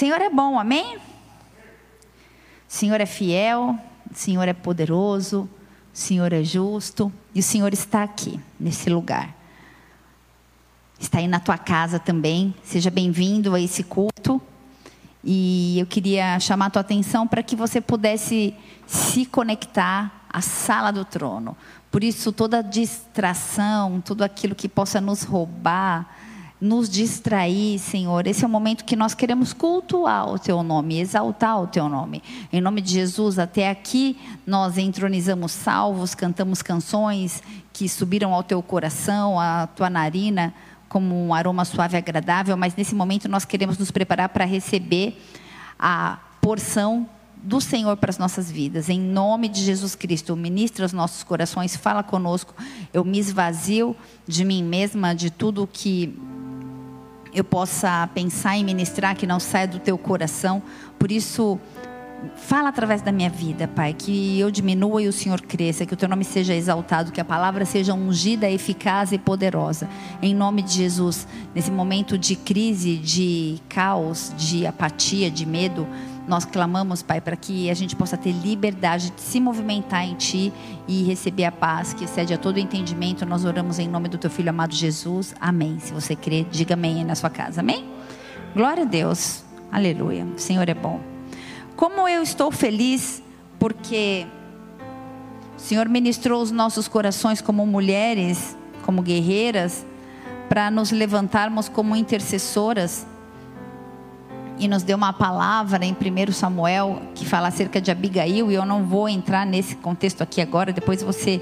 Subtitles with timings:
[0.00, 0.96] Senhor é bom, amém?
[2.66, 3.78] Senhor é fiel,
[4.14, 5.46] Senhor é poderoso,
[5.92, 9.36] Senhor é justo e o Senhor está aqui, nesse lugar.
[10.98, 12.54] Está aí na tua casa também.
[12.62, 14.40] Seja bem-vindo a esse culto.
[15.22, 18.54] E eu queria chamar a tua atenção para que você pudesse
[18.86, 21.54] se conectar à sala do trono.
[21.90, 26.08] Por isso, toda distração, tudo aquilo que possa nos roubar,
[26.60, 28.26] nos distrair, Senhor.
[28.26, 32.22] Esse é o momento que nós queremos cultuar o Teu nome, exaltar o Teu nome.
[32.52, 37.42] Em nome de Jesus, até aqui nós entronizamos salvos, cantamos canções
[37.72, 40.52] que subiram ao Teu coração, à Tua narina,
[40.88, 45.16] como um aroma suave e agradável, mas nesse momento nós queremos nos preparar para receber
[45.78, 47.08] a porção
[47.42, 48.88] do Senhor para as nossas vidas.
[48.88, 52.54] Em nome de Jesus Cristo, ministra os nossos corações, fala conosco.
[52.92, 56.18] Eu me esvazio de mim mesma, de tudo que
[57.32, 60.62] eu possa pensar e ministrar que não saia do teu coração.
[60.98, 61.58] Por isso,
[62.36, 65.96] fala através da minha vida, Pai, que eu diminua e o Senhor cresça, que o
[65.96, 69.88] teu nome seja exaltado, que a palavra seja ungida, eficaz e poderosa.
[70.20, 75.86] Em nome de Jesus, nesse momento de crise, de caos, de apatia, de medo,
[76.30, 80.52] nós clamamos, Pai, para que a gente possa ter liberdade de se movimentar em Ti
[80.86, 83.26] e receber a paz que excede a todo entendimento.
[83.26, 85.34] Nós oramos em nome do Teu Filho amado Jesus.
[85.40, 85.80] Amém.
[85.80, 87.62] Se você crê, diga amém aí na sua casa.
[87.62, 87.84] Amém?
[88.54, 89.42] Glória a Deus.
[89.72, 90.24] Aleluia.
[90.24, 91.00] O Senhor é bom.
[91.74, 93.20] Como eu estou feliz
[93.58, 94.24] porque
[95.56, 99.84] o Senhor ministrou os nossos corações como mulheres, como guerreiras,
[100.48, 103.04] para nos levantarmos como intercessoras
[104.60, 108.66] e nos deu uma palavra em 1 Samuel que fala acerca de Abigail, e eu
[108.66, 111.40] não vou entrar nesse contexto aqui agora, depois você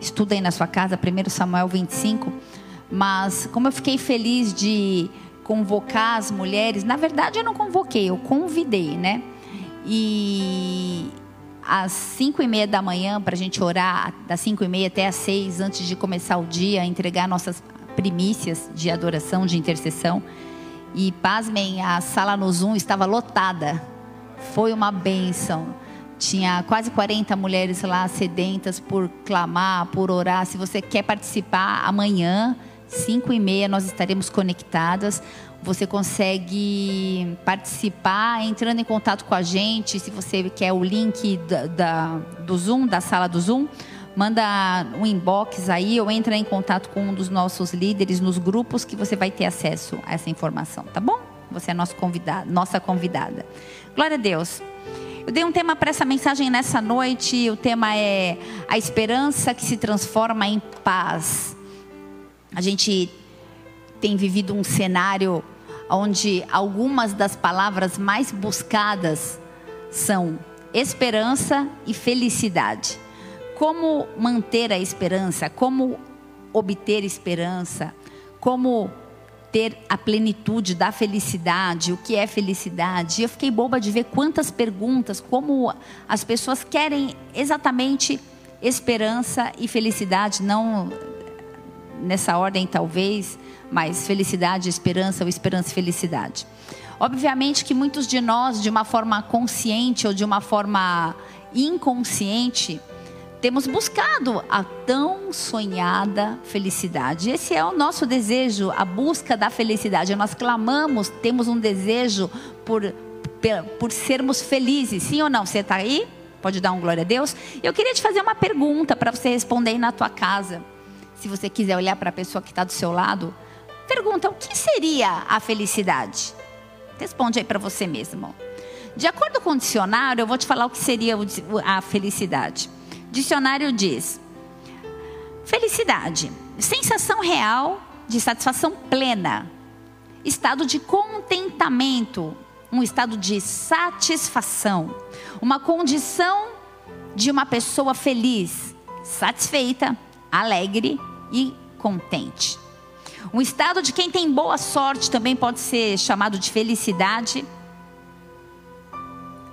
[0.00, 2.32] estuda aí na sua casa, 1 Samuel 25.
[2.90, 5.10] Mas como eu fiquei feliz de
[5.42, 9.20] convocar as mulheres, na verdade eu não convoquei, eu convidei, né?
[9.84, 11.10] E
[11.66, 15.08] às cinco e meia da manhã, para a gente orar, das cinco e meia até
[15.08, 17.62] às seis, antes de começar o dia, entregar nossas
[17.96, 20.22] primícias de adoração, de intercessão.
[20.94, 23.80] E pasmem, a sala no Zoom estava lotada.
[24.54, 25.74] Foi uma bênção.
[26.18, 30.44] Tinha quase 40 mulheres lá sedentas por clamar, por orar.
[30.44, 32.56] Se você quer participar, amanhã,
[32.88, 35.22] 5 e meia, nós estaremos conectadas.
[35.62, 40.00] Você consegue participar entrando em contato com a gente.
[40.00, 43.68] Se você quer o link da, da, do Zoom, da sala do Zoom,
[44.16, 48.84] manda um inbox aí ou entra em contato com um dos nossos líderes nos grupos
[48.84, 51.20] que você vai ter acesso a essa informação, tá bom?
[51.50, 53.44] Você é nosso convidado, nossa convidada.
[53.94, 54.62] Glória a Deus.
[55.26, 57.50] Eu dei um tema para essa mensagem nessa noite.
[57.50, 58.38] O tema é
[58.68, 61.56] a esperança que se transforma em paz.
[62.54, 63.10] A gente
[64.00, 65.44] tem vivido um cenário
[65.88, 69.38] onde algumas das palavras mais buscadas
[69.90, 70.38] são
[70.72, 72.98] esperança e felicidade
[73.60, 76.00] como manter a esperança, como
[76.50, 77.94] obter esperança,
[78.40, 78.90] como
[79.52, 83.20] ter a plenitude da felicidade, o que é felicidade.
[83.20, 85.74] Eu fiquei boba de ver quantas perguntas, como
[86.08, 88.18] as pessoas querem exatamente
[88.62, 90.90] esperança e felicidade, não
[92.00, 93.38] nessa ordem talvez,
[93.70, 96.46] mas felicidade, esperança ou esperança e felicidade.
[96.98, 101.14] Obviamente que muitos de nós, de uma forma consciente ou de uma forma
[101.54, 102.80] inconsciente,
[103.40, 107.30] temos buscado a tão sonhada felicidade.
[107.30, 110.14] Esse é o nosso desejo, a busca da felicidade.
[110.14, 112.30] Nós clamamos, temos um desejo
[112.64, 112.82] por,
[113.78, 115.02] por sermos felizes.
[115.04, 115.46] Sim ou não?
[115.46, 116.06] Você está aí?
[116.42, 117.34] Pode dar um glória a Deus?
[117.62, 120.62] Eu queria te fazer uma pergunta para você responder aí na tua casa.
[121.14, 123.34] Se você quiser olhar para a pessoa que está do seu lado,
[123.88, 126.34] pergunta: o que seria a felicidade?
[126.98, 128.34] Responde aí para você mesmo.
[128.96, 131.16] De acordo com o dicionário, eu vou te falar o que seria
[131.64, 132.68] a felicidade.
[133.10, 134.20] Dicionário diz:
[135.44, 139.50] felicidade, sensação real de satisfação plena,
[140.24, 142.36] estado de contentamento,
[142.70, 144.94] um estado de satisfação,
[145.40, 146.50] uma condição
[147.14, 149.96] de uma pessoa feliz, satisfeita,
[150.30, 151.00] alegre
[151.32, 152.58] e contente.
[153.34, 157.44] Um estado de quem tem boa sorte também pode ser chamado de felicidade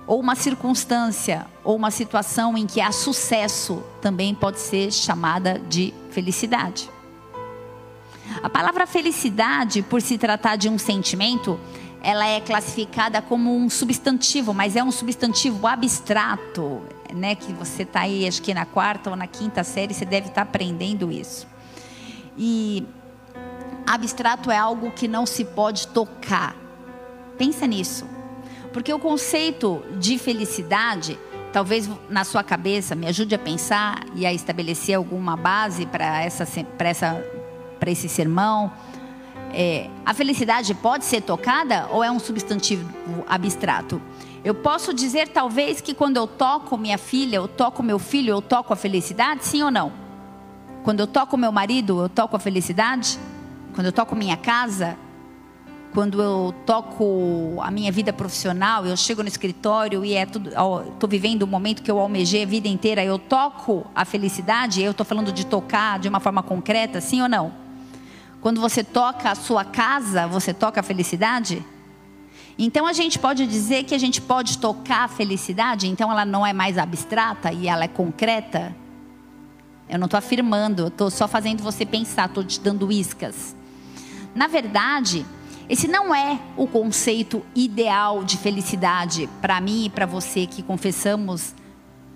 [0.08, 5.92] ou uma circunstância, ou uma situação em que há sucesso, também pode ser chamada de
[6.10, 6.90] felicidade.
[8.42, 11.60] A palavra felicidade, por se tratar de um sentimento,
[12.02, 16.80] ela é classificada como um substantivo, mas é um substantivo abstrato,
[17.14, 17.34] né?
[17.34, 20.42] Que você está aí, acho que na quarta ou na quinta série, você deve estar
[20.42, 21.46] tá aprendendo isso.
[22.36, 22.86] E
[23.86, 26.56] abstrato é algo que não se pode tocar.
[27.36, 28.17] Pensa nisso.
[28.78, 31.18] Porque o conceito de felicidade,
[31.52, 36.46] talvez na sua cabeça me ajude a pensar e a estabelecer alguma base para essa,
[36.78, 37.24] essa,
[37.84, 38.72] esse sermão.
[39.52, 42.88] É, a felicidade pode ser tocada ou é um substantivo
[43.28, 44.00] abstrato?
[44.44, 48.40] Eu posso dizer, talvez, que quando eu toco minha filha, eu toco meu filho, eu
[48.40, 49.92] toco a felicidade, sim ou não?
[50.84, 53.18] Quando eu toco meu marido, eu toco a felicidade?
[53.74, 54.96] Quando eu toco minha casa,
[55.98, 61.10] quando eu toco a minha vida profissional, eu chego no escritório e é tudo, estou
[61.10, 65.04] vivendo um momento que eu almejei a vida inteira, eu toco a felicidade, eu estou
[65.04, 67.52] falando de tocar de uma forma concreta, sim ou não?
[68.40, 71.66] Quando você toca a sua casa, você toca a felicidade?
[72.56, 76.46] Então a gente pode dizer que a gente pode tocar a felicidade, então ela não
[76.46, 78.72] é mais abstrata e ela é concreta?
[79.88, 83.56] Eu não estou afirmando, estou só fazendo você pensar, estou te dando iscas.
[84.32, 85.26] Na verdade,
[85.68, 91.54] esse não é o conceito ideal de felicidade para mim e para você que confessamos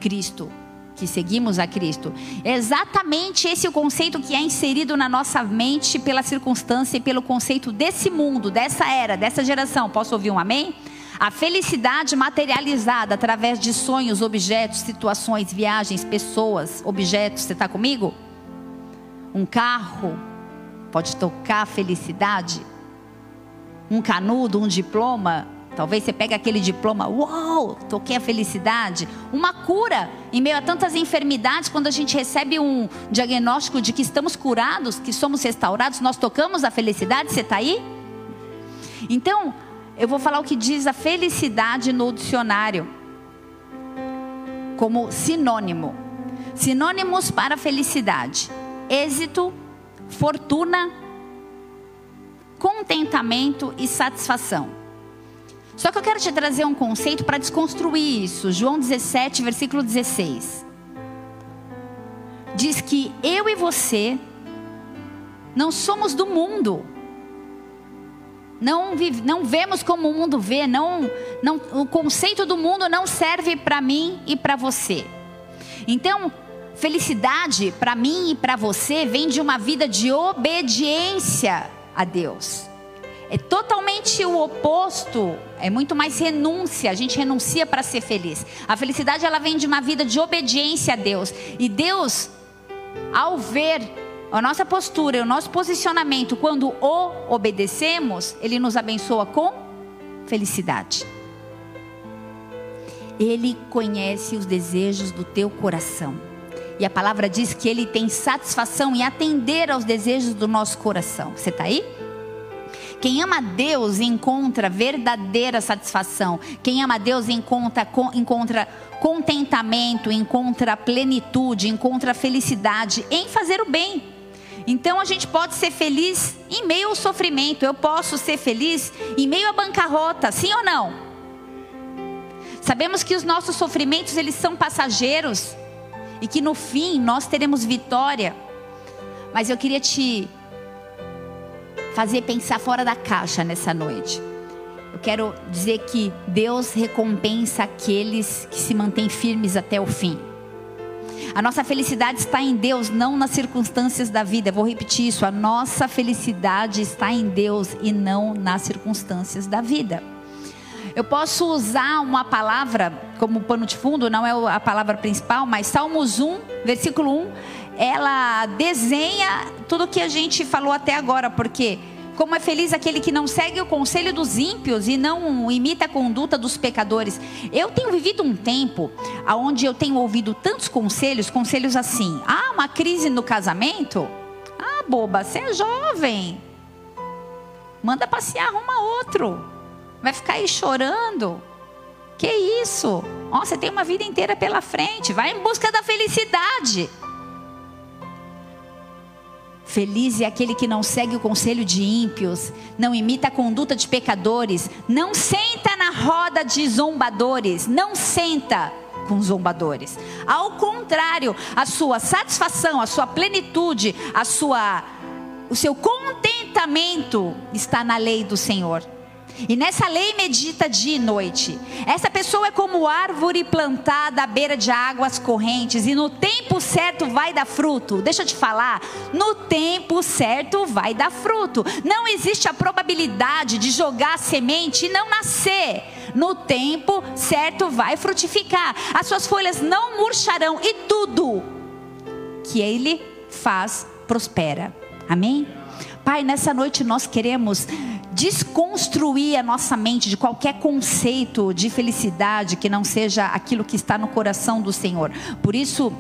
[0.01, 0.51] Cristo,
[0.97, 2.15] que seguimos a Cristo.
[2.45, 7.21] É exatamente esse o conceito que é inserido na nossa mente pela circunstância e pelo
[7.21, 9.91] conceito desse mundo, dessa era, dessa geração.
[9.91, 10.75] Posso ouvir um amém?
[11.21, 17.43] A felicidade materializada através de sonhos, objetos, situações, viagens, pessoas, objetos.
[17.43, 18.15] Você está comigo?
[19.35, 20.19] Um carro
[20.91, 22.72] pode tocar a felicidade
[23.93, 25.47] um canudo, um diploma.
[25.77, 29.09] Talvez você pegue aquele diploma, uau, toquei a felicidade.
[29.33, 34.03] Uma cura em meio a tantas enfermidades, quando a gente recebe um diagnóstico de que
[34.03, 37.33] estamos curados, que somos restaurados, nós tocamos a felicidade.
[37.33, 37.83] Você está aí?
[39.09, 39.55] Então,
[39.99, 42.87] eu vou falar o que diz a felicidade no dicionário,
[44.77, 45.95] como sinônimo.
[46.55, 48.51] Sinônimos para felicidade:
[48.91, 49.53] êxito,
[50.09, 51.02] fortuna,
[52.63, 54.71] contentamento e satisfação.
[55.77, 58.53] Só que eu quero te trazer um conceito para desconstruir isso.
[58.53, 60.65] João 17, versículo 16.
[62.55, 64.17] Diz que eu e você
[65.57, 66.87] não somos do mundo.
[68.61, 71.11] Não, vive, não vemos como o mundo vê, não,
[71.43, 75.05] não, o conceito do mundo não serve para mim e para você.
[75.89, 76.31] Então,
[76.77, 82.67] felicidade para mim e para você vem de uma vida de obediência a Deus.
[83.31, 86.91] É totalmente o oposto, é muito mais renúncia.
[86.91, 88.45] A gente renuncia para ser feliz.
[88.69, 91.33] A felicidade ela vem de uma vida de obediência a Deus.
[91.59, 92.29] E Deus,
[93.11, 93.81] ao ver
[94.31, 99.55] a nossa postura, o nosso posicionamento, quando o obedecemos, Ele nos abençoa com
[100.27, 101.07] felicidade.
[103.19, 106.32] Ele conhece os desejos do teu coração.
[106.83, 111.31] E a palavra diz que Ele tem satisfação em atender aos desejos do nosso coração.
[111.31, 111.81] Você está aí?
[113.01, 116.41] Quem ama Deus encontra verdadeira satisfação.
[116.61, 118.67] Quem ama Deus encontra, encontra
[118.99, 124.03] contentamento, encontra plenitude, encontra felicidade em fazer o bem.
[124.67, 127.65] Então a gente pode ser feliz em meio ao sofrimento.
[127.65, 130.93] Eu posso ser feliz em meio à bancarrota, sim ou não?
[132.61, 135.55] Sabemos que os nossos sofrimentos eles são passageiros
[136.23, 138.35] e que no fim nós teremos vitória.
[139.35, 140.29] Mas eu queria te
[141.97, 144.23] fazer pensar fora da caixa nessa noite.
[144.93, 150.17] Eu quero dizer que Deus recompensa aqueles que se mantêm firmes até o fim.
[151.35, 154.53] A nossa felicidade está em Deus, não nas circunstâncias da vida.
[154.53, 155.27] Vou repetir isso.
[155.27, 160.12] A nossa felicidade está em Deus e não nas circunstâncias da vida.
[160.95, 165.67] Eu posso usar uma palavra como pano de fundo, não é a palavra principal, mas
[165.67, 167.33] Salmos 1, versículo 1
[167.77, 171.79] ela desenha tudo o que a gente falou até agora, porque
[172.17, 175.89] como é feliz aquele que não segue o conselho dos ímpios e não imita a
[175.89, 177.21] conduta dos pecadores.
[177.53, 178.91] Eu tenho vivido um tempo
[179.27, 184.07] onde eu tenho ouvido tantos conselhos, conselhos assim: ah, uma crise no casamento?
[184.59, 186.41] Ah, boba, você é jovem.
[187.83, 189.52] Manda passear, arruma outro.
[190.03, 191.41] Vai ficar aí chorando.
[192.19, 192.29] Que
[192.63, 193.03] isso?
[193.31, 195.13] Oh, você tem uma vida inteira pela frente.
[195.13, 196.91] Vai em busca da felicidade.
[199.65, 203.89] Feliz é aquele que não segue o conselho de ímpios, não imita a conduta de
[203.89, 208.71] pecadores, não senta na roda de zombadores, não senta
[209.09, 209.99] com zombadores.
[210.27, 214.85] Ao contrário, a sua satisfação, a sua plenitude, a sua
[215.49, 218.83] o seu contentamento está na lei do Senhor.
[219.49, 221.59] E nessa lei medita dia e noite.
[221.87, 227.07] Essa pessoa é como árvore plantada à beira de águas correntes e no tempo certo
[227.07, 228.01] vai dar fruto.
[228.03, 228.81] Deixa eu te falar,
[229.13, 231.65] no tempo certo vai dar fruto.
[231.85, 235.83] Não existe a probabilidade de jogar semente e não nascer.
[236.15, 238.75] no tempo certo vai frutificar.
[238.95, 241.43] As suas folhas não murcharão e tudo
[242.45, 244.75] que ele faz prospera.
[245.09, 245.47] Amém?
[246.05, 247.67] Pai, nessa noite nós queremos
[248.13, 253.97] desconstruir a nossa mente de qualquer conceito de felicidade que não seja aquilo que está
[253.97, 255.13] no coração do Senhor.
[255.41, 255.93] Por isso,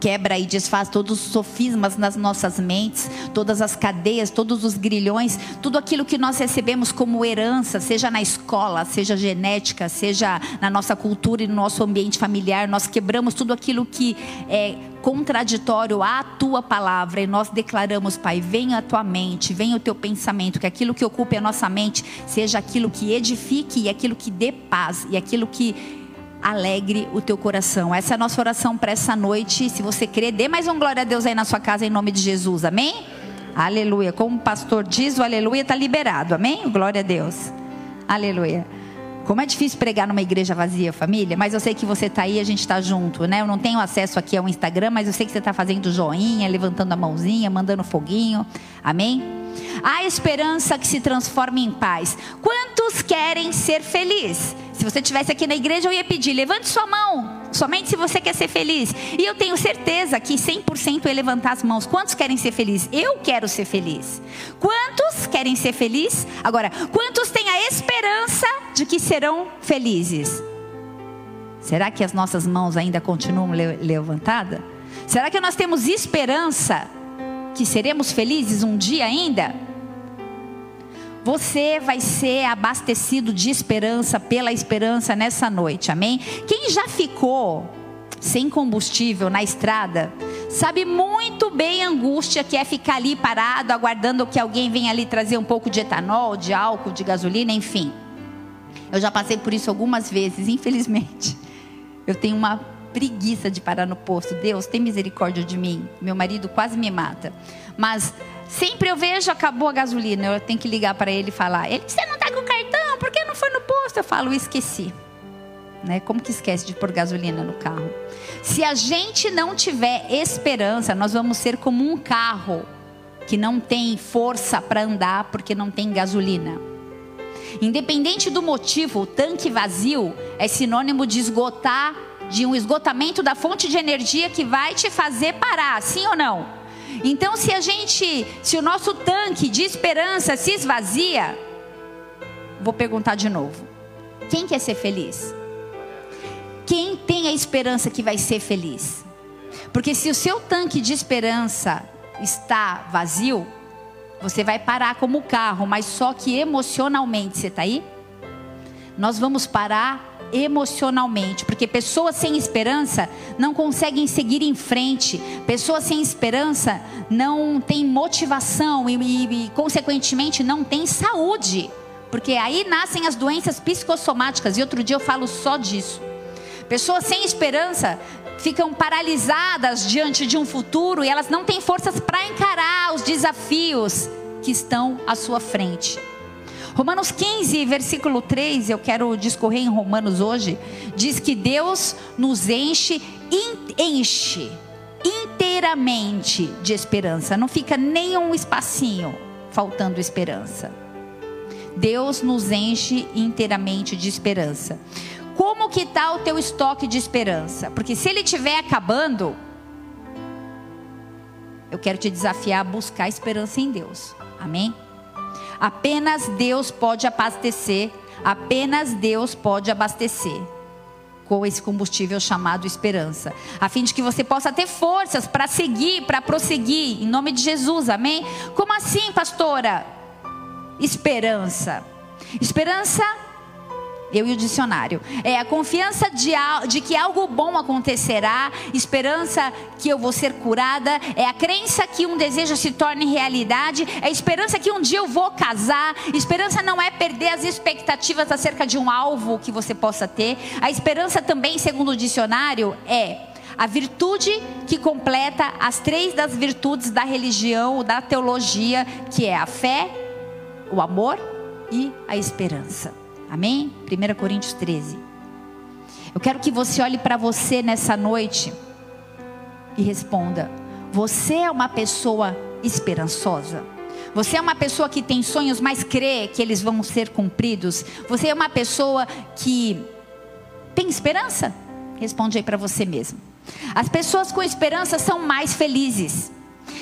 [0.00, 5.38] quebra e desfaz todos os sofismas nas nossas mentes, todas as cadeias, todos os grilhões,
[5.60, 10.96] tudo aquilo que nós recebemos como herança, seja na escola, seja genética, seja na nossa
[10.96, 14.16] cultura e no nosso ambiente familiar, nós quebramos tudo aquilo que
[14.48, 19.80] é contraditório à tua palavra e nós declaramos, Pai, venha a tua mente, venha o
[19.80, 24.14] teu pensamento, que aquilo que ocupe a nossa mente seja aquilo que edifique e aquilo
[24.14, 25.99] que dê paz e aquilo que
[26.42, 27.94] alegre o teu coração.
[27.94, 29.68] Essa é a nossa oração para essa noite.
[29.68, 32.10] Se você crer, dê mais um glória a Deus aí na sua casa em nome
[32.10, 32.64] de Jesus.
[32.64, 33.04] Amém?
[33.54, 34.12] Aleluia.
[34.12, 36.34] Como o pastor diz, o aleluia está liberado.
[36.34, 36.68] Amém?
[36.70, 37.52] Glória a Deus.
[38.08, 38.66] Aleluia.
[39.24, 42.40] Como é difícil pregar numa igreja vazia, família, mas eu sei que você está aí
[42.40, 43.42] a gente está junto, né?
[43.42, 46.48] Eu não tenho acesso aqui ao Instagram, mas eu sei que você está fazendo joinha,
[46.48, 48.44] levantando a mãozinha, mandando foguinho.
[48.82, 49.22] Amém?
[49.82, 52.18] Há esperança que se transforma em paz.
[52.42, 54.56] Quantos querem ser felizes?
[54.80, 58.18] Se você estivesse aqui na igreja, eu ia pedir: levante sua mão, somente se você
[58.18, 58.94] quer ser feliz.
[59.18, 61.84] E eu tenho certeza que 100% ia levantar as mãos.
[61.84, 62.88] Quantos querem ser felizes?
[62.90, 64.22] Eu quero ser feliz.
[64.58, 66.26] Quantos querem ser felizes?
[66.42, 70.42] Agora, quantos têm a esperança de que serão felizes?
[71.60, 74.60] Será que as nossas mãos ainda continuam levantadas?
[75.06, 76.88] Será que nós temos esperança
[77.54, 79.54] que seremos felizes um dia ainda?
[81.22, 86.18] Você vai ser abastecido de esperança pela esperança nessa noite, amém?
[86.46, 87.68] Quem já ficou
[88.20, 90.12] sem combustível na estrada,
[90.48, 95.06] sabe muito bem a angústia que é ficar ali parado, aguardando que alguém venha ali
[95.06, 97.92] trazer um pouco de etanol, de álcool, de gasolina, enfim.
[98.92, 101.36] Eu já passei por isso algumas vezes, infelizmente.
[102.06, 102.58] Eu tenho uma
[102.92, 104.34] preguiça de parar no posto.
[104.34, 105.88] Deus, tem misericórdia de mim.
[106.00, 107.32] Meu marido quase me mata.
[107.76, 108.12] Mas
[108.50, 110.26] sempre eu vejo, acabou a gasolina.
[110.26, 112.98] Eu tenho que ligar para ele e falar: Ele, você não está com cartão?
[112.98, 113.98] Por que não foi no posto?
[113.98, 114.92] Eu falo: Esqueci.
[115.82, 116.00] Né?
[116.00, 117.90] Como que esquece de pôr gasolina no carro?
[118.42, 122.66] Se a gente não tiver esperança, nós vamos ser como um carro
[123.26, 126.60] que não tem força para andar porque não tem gasolina.
[127.62, 131.94] Independente do motivo, o tanque vazio é sinônimo de esgotar
[132.28, 136.59] de um esgotamento da fonte de energia que vai te fazer parar, sim ou não?
[137.04, 141.38] Então, se a gente, se o nosso tanque de esperança se esvazia,
[142.60, 143.66] vou perguntar de novo:
[144.28, 145.34] quem quer ser feliz?
[146.66, 149.04] Quem tem a esperança que vai ser feliz?
[149.72, 151.82] Porque se o seu tanque de esperança
[152.20, 153.46] está vazio,
[154.20, 157.82] você vai parar como o carro, mas só que emocionalmente, você está aí?
[158.96, 163.08] Nós vamos parar emocionalmente, porque pessoas sem esperança
[163.38, 170.42] não conseguem seguir em frente, pessoas sem esperança não têm motivação e, e, e consequentemente,
[170.42, 171.70] não têm saúde,
[172.10, 176.00] porque aí nascem as doenças psicossomáticas, e outro dia eu falo só disso.
[176.68, 177.98] Pessoas sem esperança
[178.38, 184.08] ficam paralisadas diante de um futuro e elas não têm forças para encarar os desafios
[184.42, 185.98] que estão à sua frente.
[186.74, 190.58] Romanos 15, versículo 3, eu quero discorrer em Romanos hoje,
[190.96, 193.02] diz que Deus nos enche,
[193.78, 194.50] enche
[195.04, 197.36] inteiramente de esperança.
[197.36, 199.16] Não fica nem um espacinho
[199.50, 200.70] faltando esperança.
[201.76, 204.78] Deus nos enche inteiramente de esperança.
[205.36, 207.70] Como que está o teu estoque de esperança?
[207.70, 209.34] Porque se ele estiver acabando,
[211.70, 214.14] eu quero te desafiar a buscar esperança em Deus.
[214.38, 214.74] Amém?
[215.60, 217.90] Apenas Deus pode abastecer,
[218.24, 220.40] apenas Deus pode abastecer
[221.26, 226.02] com esse combustível chamado esperança, a fim de que você possa ter forças para seguir,
[226.04, 228.26] para prosseguir, em nome de Jesus, amém?
[228.56, 229.86] Como assim, pastora?
[230.80, 231.84] Esperança.
[232.40, 233.04] Esperança
[234.12, 235.00] eu e o dicionário.
[235.24, 236.32] É a confiança de,
[236.68, 242.06] de, que algo bom acontecerá, esperança que eu vou ser curada, é a crença que
[242.06, 245.94] um desejo se torne realidade, é a esperança que um dia eu vou casar.
[246.14, 250.36] Esperança não é perder as expectativas acerca de um alvo que você possa ter.
[250.60, 254.30] A esperança também, segundo o dicionário, é a virtude
[254.66, 259.90] que completa as três das virtudes da religião, da teologia, que é a fé,
[260.70, 261.18] o amor
[261.70, 262.99] e a esperança.
[263.30, 263.72] Amém?
[263.90, 264.98] 1 Coríntios 13.
[266.12, 268.52] Eu quero que você olhe para você nessa noite
[269.78, 270.50] e responda:
[270.92, 273.62] Você é uma pessoa esperançosa?
[274.12, 277.84] Você é uma pessoa que tem sonhos, mas crê que eles vão ser cumpridos?
[278.08, 279.06] Você é uma pessoa
[279.36, 279.80] que
[280.74, 281.54] tem esperança?
[282.00, 283.20] Responde aí para você mesmo.
[283.72, 286.32] As pessoas com esperança são mais felizes.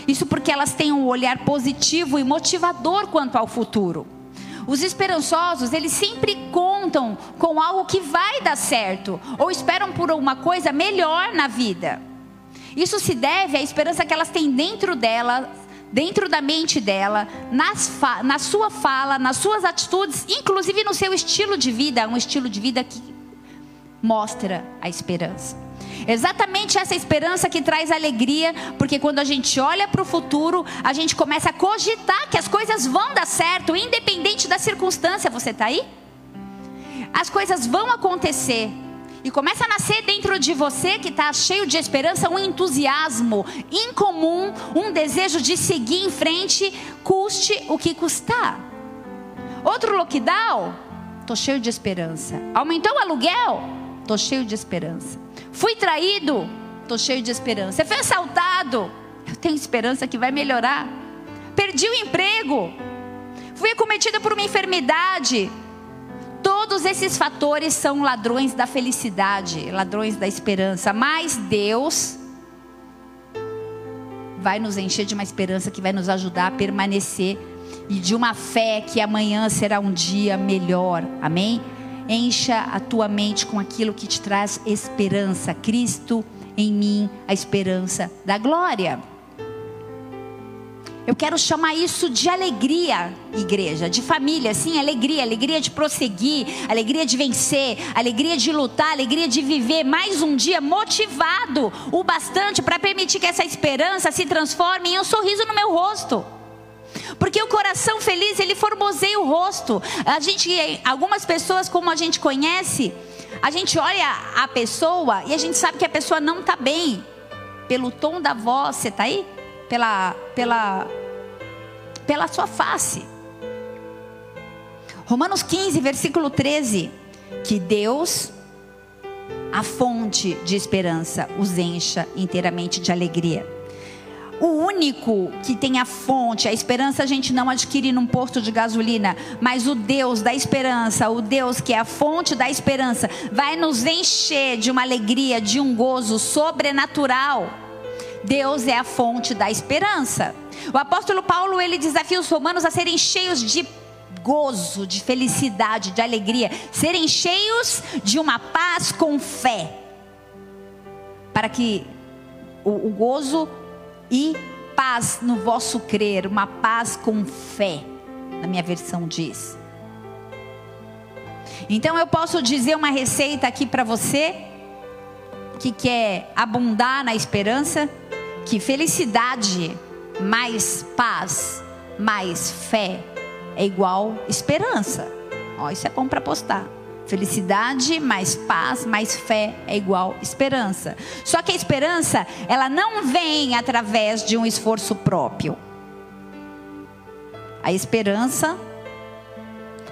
[0.07, 4.07] Isso porque elas têm um olhar positivo e motivador quanto ao futuro.
[4.69, 10.37] Os esperançosos, eles sempre contam com algo que vai dar certo ou esperam por uma
[10.37, 12.03] coisa melhor na vida.
[12.77, 15.51] Isso se deve à esperança que elas têm dentro dela,
[15.91, 21.73] dentro da mente dela, na sua fala, nas suas atitudes, inclusive no seu estilo de
[21.73, 23.03] vida, um estilo de vida que
[24.03, 25.68] mostra a esperança.
[26.07, 30.93] Exatamente essa esperança que traz alegria, porque quando a gente olha para o futuro, a
[30.93, 35.31] gente começa a cogitar que as coisas vão dar certo, independente da circunstância.
[35.31, 35.83] Você está aí?
[37.13, 38.71] As coisas vão acontecer.
[39.25, 44.53] E começa a nascer dentro de você que está cheio de esperança, um entusiasmo incomum,
[44.75, 48.61] um desejo de seguir em frente, custe o que custar.
[49.65, 50.73] Outro lockdown,
[51.21, 52.41] estou cheio de esperança.
[52.55, 53.78] Aumentou o aluguel,
[54.09, 55.19] estou cheio de esperança.
[55.53, 56.49] Fui traído,
[56.83, 57.85] estou cheio de esperança.
[57.85, 58.91] Foi assaltado,
[59.27, 60.89] eu tenho esperança que vai melhorar.
[61.55, 62.73] Perdi o emprego,
[63.55, 65.51] fui acometida por uma enfermidade.
[66.43, 70.93] Todos esses fatores são ladrões da felicidade, ladrões da esperança.
[70.95, 72.17] Mas Deus
[74.39, 77.37] vai nos encher de uma esperança que vai nos ajudar a permanecer
[77.91, 81.05] e de uma fé que amanhã será um dia melhor.
[81.21, 81.61] Amém?
[82.09, 85.53] Encha a tua mente com aquilo que te traz esperança.
[85.53, 86.25] Cristo
[86.57, 89.01] em mim, a esperança da glória.
[91.07, 97.07] Eu quero chamar isso de alegria, igreja, de família, sim, alegria, alegria de prosseguir, alegria
[97.07, 102.79] de vencer, alegria de lutar, alegria de viver mais um dia motivado o bastante para
[102.79, 106.23] permitir que essa esperança se transforme em um sorriso no meu rosto.
[107.19, 109.83] Porque o coração feliz, ele formoseia o rosto.
[110.07, 110.51] A gente,
[110.85, 112.93] algumas pessoas, como a gente conhece,
[113.43, 117.05] a gente olha a pessoa e a gente sabe que a pessoa não está bem.
[117.67, 119.27] Pelo tom da voz, você está aí?
[119.69, 120.87] Pela, pela,
[122.07, 123.05] pela sua face.
[125.05, 126.91] Romanos 15, versículo 13.
[127.45, 128.31] Que Deus,
[129.53, 133.58] a fonte de esperança, os encha inteiramente de alegria.
[134.41, 138.53] O único que tem a fonte, a esperança a gente não adquire num posto de
[138.53, 143.57] gasolina, mas o Deus da esperança, o Deus que é a fonte da esperança, vai
[143.57, 147.51] nos encher de uma alegria, de um gozo sobrenatural.
[148.23, 150.35] Deus é a fonte da esperança.
[150.73, 153.67] O apóstolo Paulo ele desafia os romanos a serem cheios de
[154.23, 159.73] gozo, de felicidade, de alegria, serem cheios de uma paz com fé,
[161.33, 161.87] para que
[162.65, 163.49] o, o gozo
[164.11, 164.37] e
[164.77, 167.83] paz no vosso crer, uma paz com fé,
[168.41, 169.57] na minha versão diz.
[171.69, 174.35] Então eu posso dizer uma receita aqui para você
[175.59, 177.89] que quer abundar na esperança,
[178.47, 179.77] que felicidade
[180.21, 181.63] mais paz
[181.99, 183.01] mais fé
[183.57, 185.11] é igual esperança.
[185.59, 186.78] Ó, isso é bom para postar.
[187.09, 190.95] Felicidade mais paz, mais fé é igual esperança.
[191.25, 195.57] Só que a esperança, ela não vem através de um esforço próprio.
[197.63, 198.59] A esperança,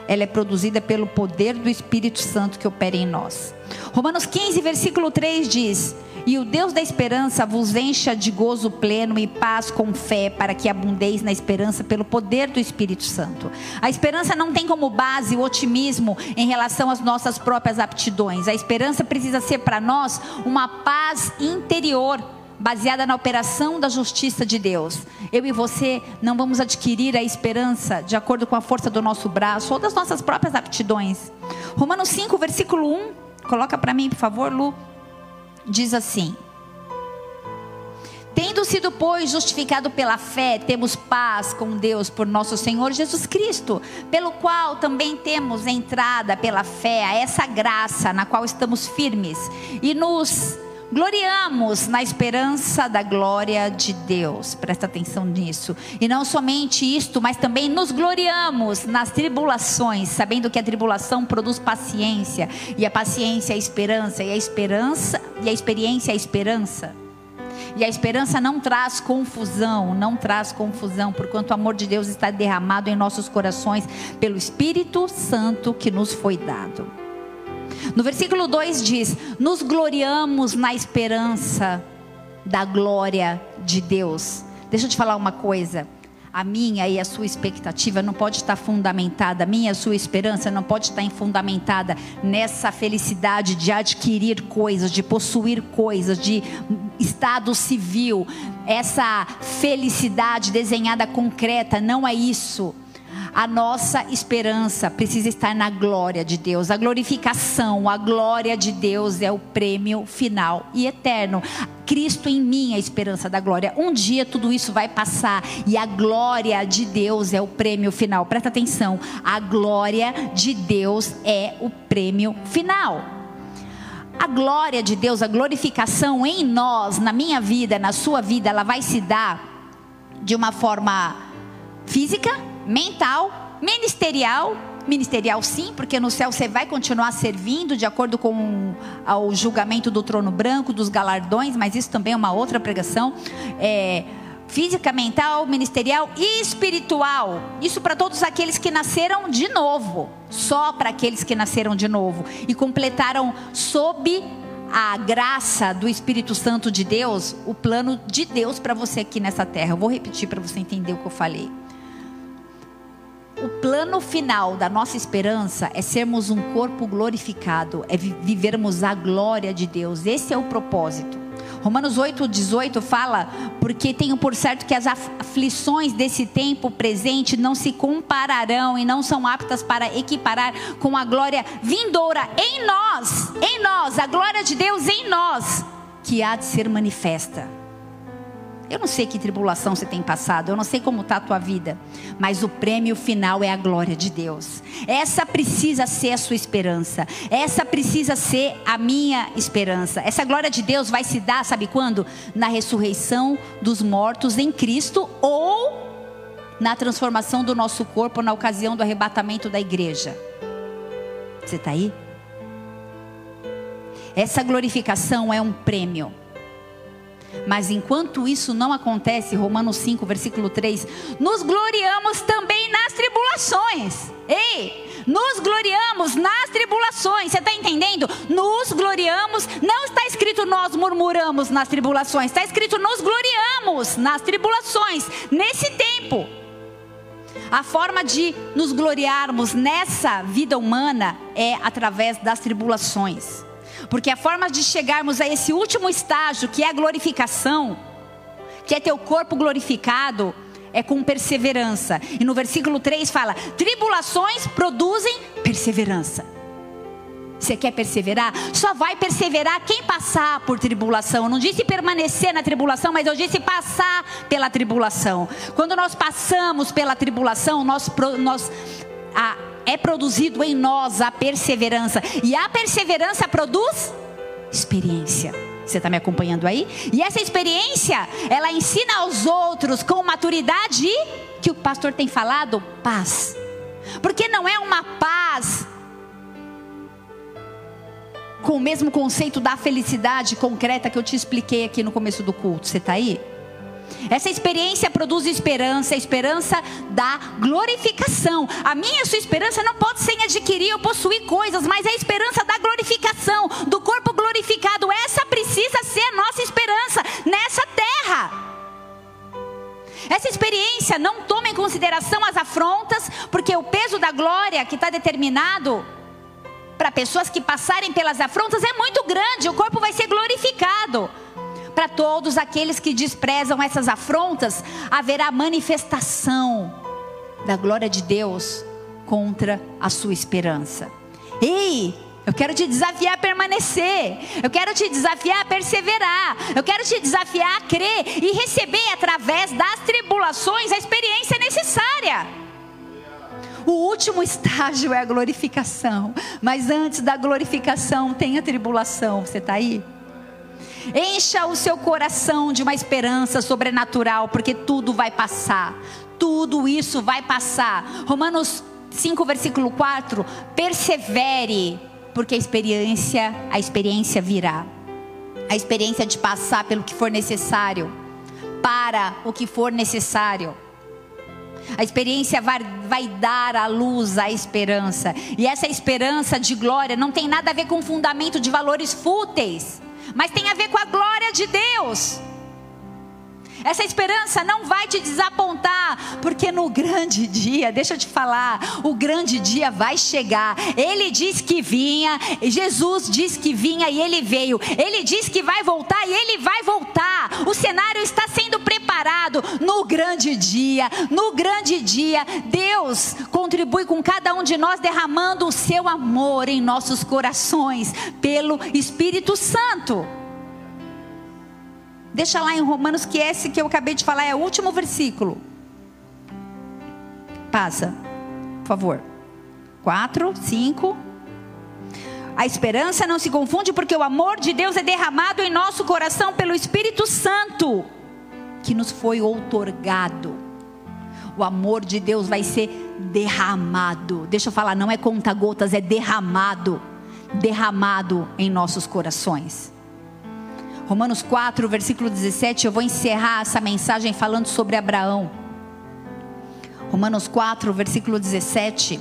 [0.06, 3.54] ela é produzida pelo poder do Espírito Santo que opera em nós.
[3.94, 5.96] Romanos 15, versículo 3 diz:
[6.26, 10.54] e o Deus da esperança vos encha de gozo pleno e paz com fé, para
[10.54, 13.48] que abundeis na esperança pelo poder do Espírito Santo.
[13.80, 18.48] A esperança não tem como base o otimismo em relação às nossas próprias aptidões.
[18.48, 22.20] A esperança precisa ser para nós uma paz interior
[22.58, 24.98] baseada na operação da justiça de Deus.
[25.30, 29.28] Eu e você não vamos adquirir a esperança de acordo com a força do nosso
[29.28, 31.30] braço ou das nossas próprias aptidões.
[31.76, 33.10] Romanos 5, versículo 1.
[33.48, 34.74] Coloca para mim, por favor, Lu
[35.66, 36.36] diz assim:
[38.34, 43.80] Tendo sido, pois, justificado pela fé, temos paz com Deus por nosso Senhor Jesus Cristo,
[44.10, 49.38] pelo qual também temos entrada pela fé a essa graça na qual estamos firmes
[49.82, 50.58] e nos
[50.92, 54.54] gloriamos na esperança da glória de Deus.
[54.54, 55.76] Presta atenção nisso.
[56.00, 61.58] E não somente isto, mas também nos gloriamos nas tribulações, sabendo que a tribulação produz
[61.58, 66.16] paciência, e a paciência é a esperança, e a esperança e a experiência é a
[66.16, 66.94] esperança.
[67.76, 72.30] E a esperança não traz confusão, não traz confusão, porquanto o amor de Deus está
[72.30, 73.86] derramado em nossos corações
[74.18, 77.05] pelo Espírito Santo que nos foi dado.
[77.94, 81.82] No versículo 2 diz: Nos gloriamos na esperança
[82.44, 84.44] da glória de Deus.
[84.70, 85.86] Deixa eu te falar uma coisa.
[86.32, 89.96] a minha e a sua expectativa não pode estar fundamentada, a minha e a sua
[89.96, 96.42] esperança não pode estar fundamentada nessa felicidade de adquirir coisas, de possuir coisas, de
[97.00, 98.26] estado civil,
[98.66, 102.74] essa felicidade desenhada concreta, não é isso.
[103.36, 106.70] A nossa esperança precisa estar na glória de Deus.
[106.70, 111.42] A glorificação, a glória de Deus é o prêmio final e eterno.
[111.84, 113.74] Cristo em mim é a esperança da glória.
[113.76, 118.24] Um dia tudo isso vai passar e a glória de Deus é o prêmio final.
[118.24, 118.98] Presta atenção.
[119.22, 123.04] A glória de Deus é o prêmio final.
[124.18, 128.62] A glória de Deus, a glorificação em nós, na minha vida, na sua vida, ela
[128.62, 129.38] vai se dar
[130.22, 131.14] de uma forma
[131.84, 134.56] física, mental, ministerial.
[134.86, 138.72] Ministerial sim, porque no céu você vai continuar servindo de acordo com
[139.04, 143.12] o julgamento do trono branco, dos galardões, mas isso também é uma outra pregação.
[143.58, 144.04] É,
[144.46, 147.40] física, mental, ministerial e espiritual.
[147.60, 150.08] Isso para todos aqueles que nasceram de novo.
[150.30, 154.22] Só para aqueles que nasceram de novo e completaram sob
[154.72, 159.44] a graça do Espírito Santo de Deus, o plano de Deus para você aqui nessa
[159.44, 159.72] terra.
[159.72, 161.50] Eu vou repetir para você entender o que eu falei
[163.42, 169.52] o plano final da nossa esperança é sermos um corpo glorificado, é vivermos a glória
[169.52, 170.06] de Deus.
[170.06, 171.18] Esse é o propósito.
[171.62, 173.28] Romanos 8, 18 fala:
[173.60, 179.02] Porque tenho por certo que as aflições desse tempo presente não se compararão e não
[179.02, 184.54] são aptas para equiparar com a glória vindoura em nós, em nós, a glória de
[184.54, 185.64] Deus em nós,
[186.02, 187.55] que há de ser manifesta.
[188.68, 191.38] Eu não sei que tribulação você tem passado, eu não sei como está a tua
[191.38, 191.78] vida,
[192.18, 194.60] mas o prêmio final é a glória de Deus.
[194.88, 200.00] Essa precisa ser a sua esperança, essa precisa ser a minha esperança.
[200.00, 202.04] Essa glória de Deus vai se dar, sabe quando?
[202.34, 205.86] Na ressurreição dos mortos em Cristo ou
[206.58, 210.16] na transformação do nosso corpo na ocasião do arrebatamento da igreja.
[211.44, 211.92] Você está aí?
[214.16, 216.12] Essa glorificação é um prêmio.
[217.46, 220.86] Mas enquanto isso não acontece, Romanos 5, versículo 3,
[221.20, 224.10] nos gloriamos também nas tribulações.
[224.28, 227.30] Ei, nos gloriamos nas tribulações.
[227.30, 228.08] Você está entendendo?
[228.28, 229.48] Nos gloriamos.
[229.62, 232.30] Não está escrito nós murmuramos nas tribulações.
[232.30, 235.06] Está escrito nos gloriamos nas tribulações.
[235.30, 236.26] Nesse tempo.
[237.50, 243.44] A forma de nos gloriarmos nessa vida humana é através das tribulações.
[243.88, 247.78] Porque a forma de chegarmos a esse último estágio, que é a glorificação,
[248.66, 250.34] que é teu corpo glorificado,
[250.72, 252.00] é com perseverança.
[252.20, 256.36] E no versículo 3 fala: tribulações produzem perseverança.
[257.38, 258.32] Você quer perseverar?
[258.52, 261.24] Só vai perseverar quem passar por tribulação.
[261.24, 265.28] Eu não disse permanecer na tribulação, mas eu disse passar pela tribulação.
[265.54, 268.50] Quando nós passamos pela tribulação, nós, nós
[269.14, 272.00] a, é produzido em nós a perseverança.
[272.22, 273.92] E a perseverança produz
[274.50, 275.34] experiência.
[275.66, 276.66] Você está me acompanhando aí?
[276.92, 280.88] E essa experiência, ela ensina aos outros com maturidade
[281.42, 283.36] que o pastor tem falado, paz.
[284.00, 285.66] Porque não é uma paz
[288.42, 292.32] com o mesmo conceito da felicidade concreta que eu te expliquei aqui no começo do
[292.32, 292.68] culto.
[292.68, 293.20] Você está aí?
[294.08, 298.48] Essa experiência produz esperança, a esperança da glorificação.
[298.64, 301.84] A minha e a sua esperança não pode ser em adquirir ou possuir coisas, mas
[301.84, 304.90] é a esperança da glorificação, do corpo glorificado.
[304.92, 308.46] Essa precisa ser a nossa esperança nessa terra.
[310.08, 314.88] Essa experiência não toma em consideração as afrontas, porque o peso da glória que está
[314.88, 315.84] determinado
[316.78, 321.10] para pessoas que passarem pelas afrontas é muito grande, o corpo vai ser glorificado
[321.76, 326.74] para todos aqueles que desprezam essas afrontas, haverá manifestação
[327.44, 328.64] da glória de Deus
[329.04, 330.90] contra a sua esperança.
[331.40, 334.16] Ei, eu quero te desafiar a permanecer.
[334.42, 336.36] Eu quero te desafiar a perseverar.
[336.56, 342.26] Eu quero te desafiar a crer e receber através das tribulações a experiência necessária.
[343.66, 346.14] O último estágio é a glorificação.
[346.40, 349.26] Mas antes da glorificação tem a tribulação.
[349.26, 349.84] Você está aí?
[350.94, 355.74] Encha o seu coração de uma esperança sobrenatural, porque tudo vai passar.
[356.18, 358.04] Tudo isso vai passar.
[358.06, 361.78] Romanos 5, versículo 4: persevere,
[362.14, 364.64] porque a experiência, a experiência virá.
[365.48, 367.92] A experiência de passar pelo que for necessário,
[368.62, 370.54] para o que for necessário.
[371.76, 375.12] A experiência vai, vai, dar à luz a esperança.
[375.36, 379.80] E essa esperança de glória não tem nada a ver com fundamento de valores fúteis
[380.16, 382.18] mas tem a ver com a glória de Deus.
[383.66, 388.94] Essa esperança não vai te desapontar, porque no grande dia, deixa eu te falar, o
[388.94, 390.56] grande dia vai chegar.
[390.76, 394.60] Ele diz que vinha, Jesus diz que vinha e ele veio.
[394.78, 397.42] Ele diz que vai voltar e ele vai voltar.
[397.44, 400.88] O cenário está sendo preparado no grande dia.
[401.10, 406.60] No grande dia, Deus contribui com cada um de nós derramando o seu amor em
[406.60, 410.25] nossos corações pelo Espírito Santo.
[412.16, 415.36] Deixa lá em Romanos que esse que eu acabei de falar é o último versículo.
[417.52, 417.92] Passa,
[418.60, 419.02] por favor.
[419.82, 420.96] 4, 5.
[422.34, 426.32] A esperança não se confunde porque o amor de Deus é derramado em nosso coração
[426.32, 427.84] pelo Espírito Santo
[428.62, 430.34] que nos foi outorgado.
[431.36, 434.26] O amor de Deus vai ser derramado.
[434.30, 436.80] Deixa eu falar, não é conta-gotas, é derramado.
[437.34, 439.75] Derramado em nossos corações.
[440.86, 445.30] Romanos 4, versículo 17, eu vou encerrar essa mensagem falando sobre Abraão.
[446.90, 449.00] Romanos 4, versículo 17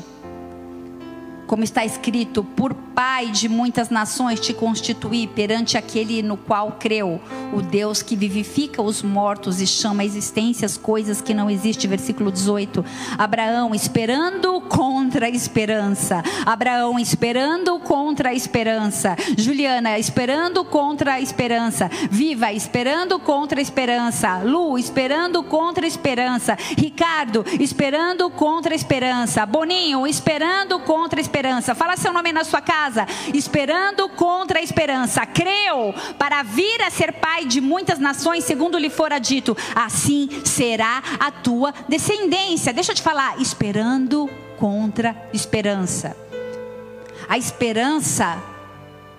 [1.46, 7.22] como está escrito, por pai de muitas nações te constituí perante aquele no qual creu,
[7.54, 11.90] o Deus que vivifica os mortos e chama a existência as coisas que não existem.
[11.90, 12.84] Versículo 18.
[13.18, 16.24] Abraão esperando contra a esperança.
[16.46, 19.16] Abraão esperando contra a esperança.
[19.38, 21.90] Juliana esperando contra a esperança.
[22.10, 24.40] Viva esperando contra a esperança.
[24.40, 26.58] Lu esperando contra a esperança.
[26.78, 29.46] Ricardo esperando contra a esperança.
[29.46, 31.76] Boninho esperando contra a esperança.
[31.76, 32.85] Fala seu nome na sua casa.
[33.34, 35.26] Esperando contra a esperança.
[35.26, 39.56] Creu para vir a ser pai de muitas nações, segundo lhe fora dito.
[39.74, 42.74] Assim será a tua descendência.
[42.74, 43.40] Deixa eu te falar.
[43.42, 46.16] Esperando contra esperança.
[47.28, 48.42] A esperança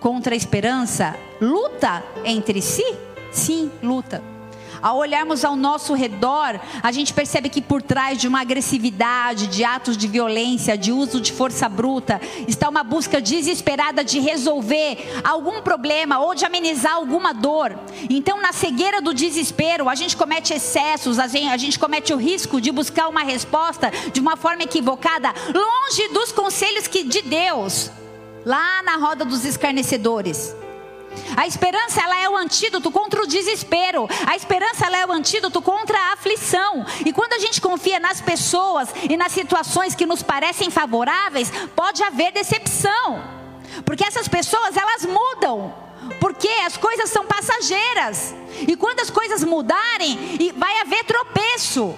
[0.01, 2.85] contra a esperança luta entre si?
[3.33, 4.36] Sim, luta.
[4.83, 9.65] Ao olharmos ao nosso redor, a gente percebe que por trás de uma agressividade, de
[9.65, 15.63] atos de violência, de uso de força bruta, está uma busca desesperada de resolver algum
[15.63, 17.79] problema ou de amenizar alguma dor.
[18.09, 22.17] Então, na cegueira do desespero, a gente comete excessos, a gente, a gente comete o
[22.17, 27.91] risco de buscar uma resposta de uma forma equivocada, longe dos conselhos que, de Deus,
[28.45, 30.55] lá na roda dos escarnecedores.
[31.37, 34.09] A esperança ela é o antídoto contra o desespero.
[34.27, 36.85] A esperança ela é o antídoto contra a aflição.
[37.05, 42.03] E quando a gente confia nas pessoas e nas situações que nos parecem favoráveis, pode
[42.03, 43.23] haver decepção.
[43.85, 45.75] Porque essas pessoas elas mudam.
[46.21, 48.35] Porque as coisas são passageiras.
[48.67, 50.19] E quando as coisas mudarem,
[50.57, 51.97] vai haver tropeço.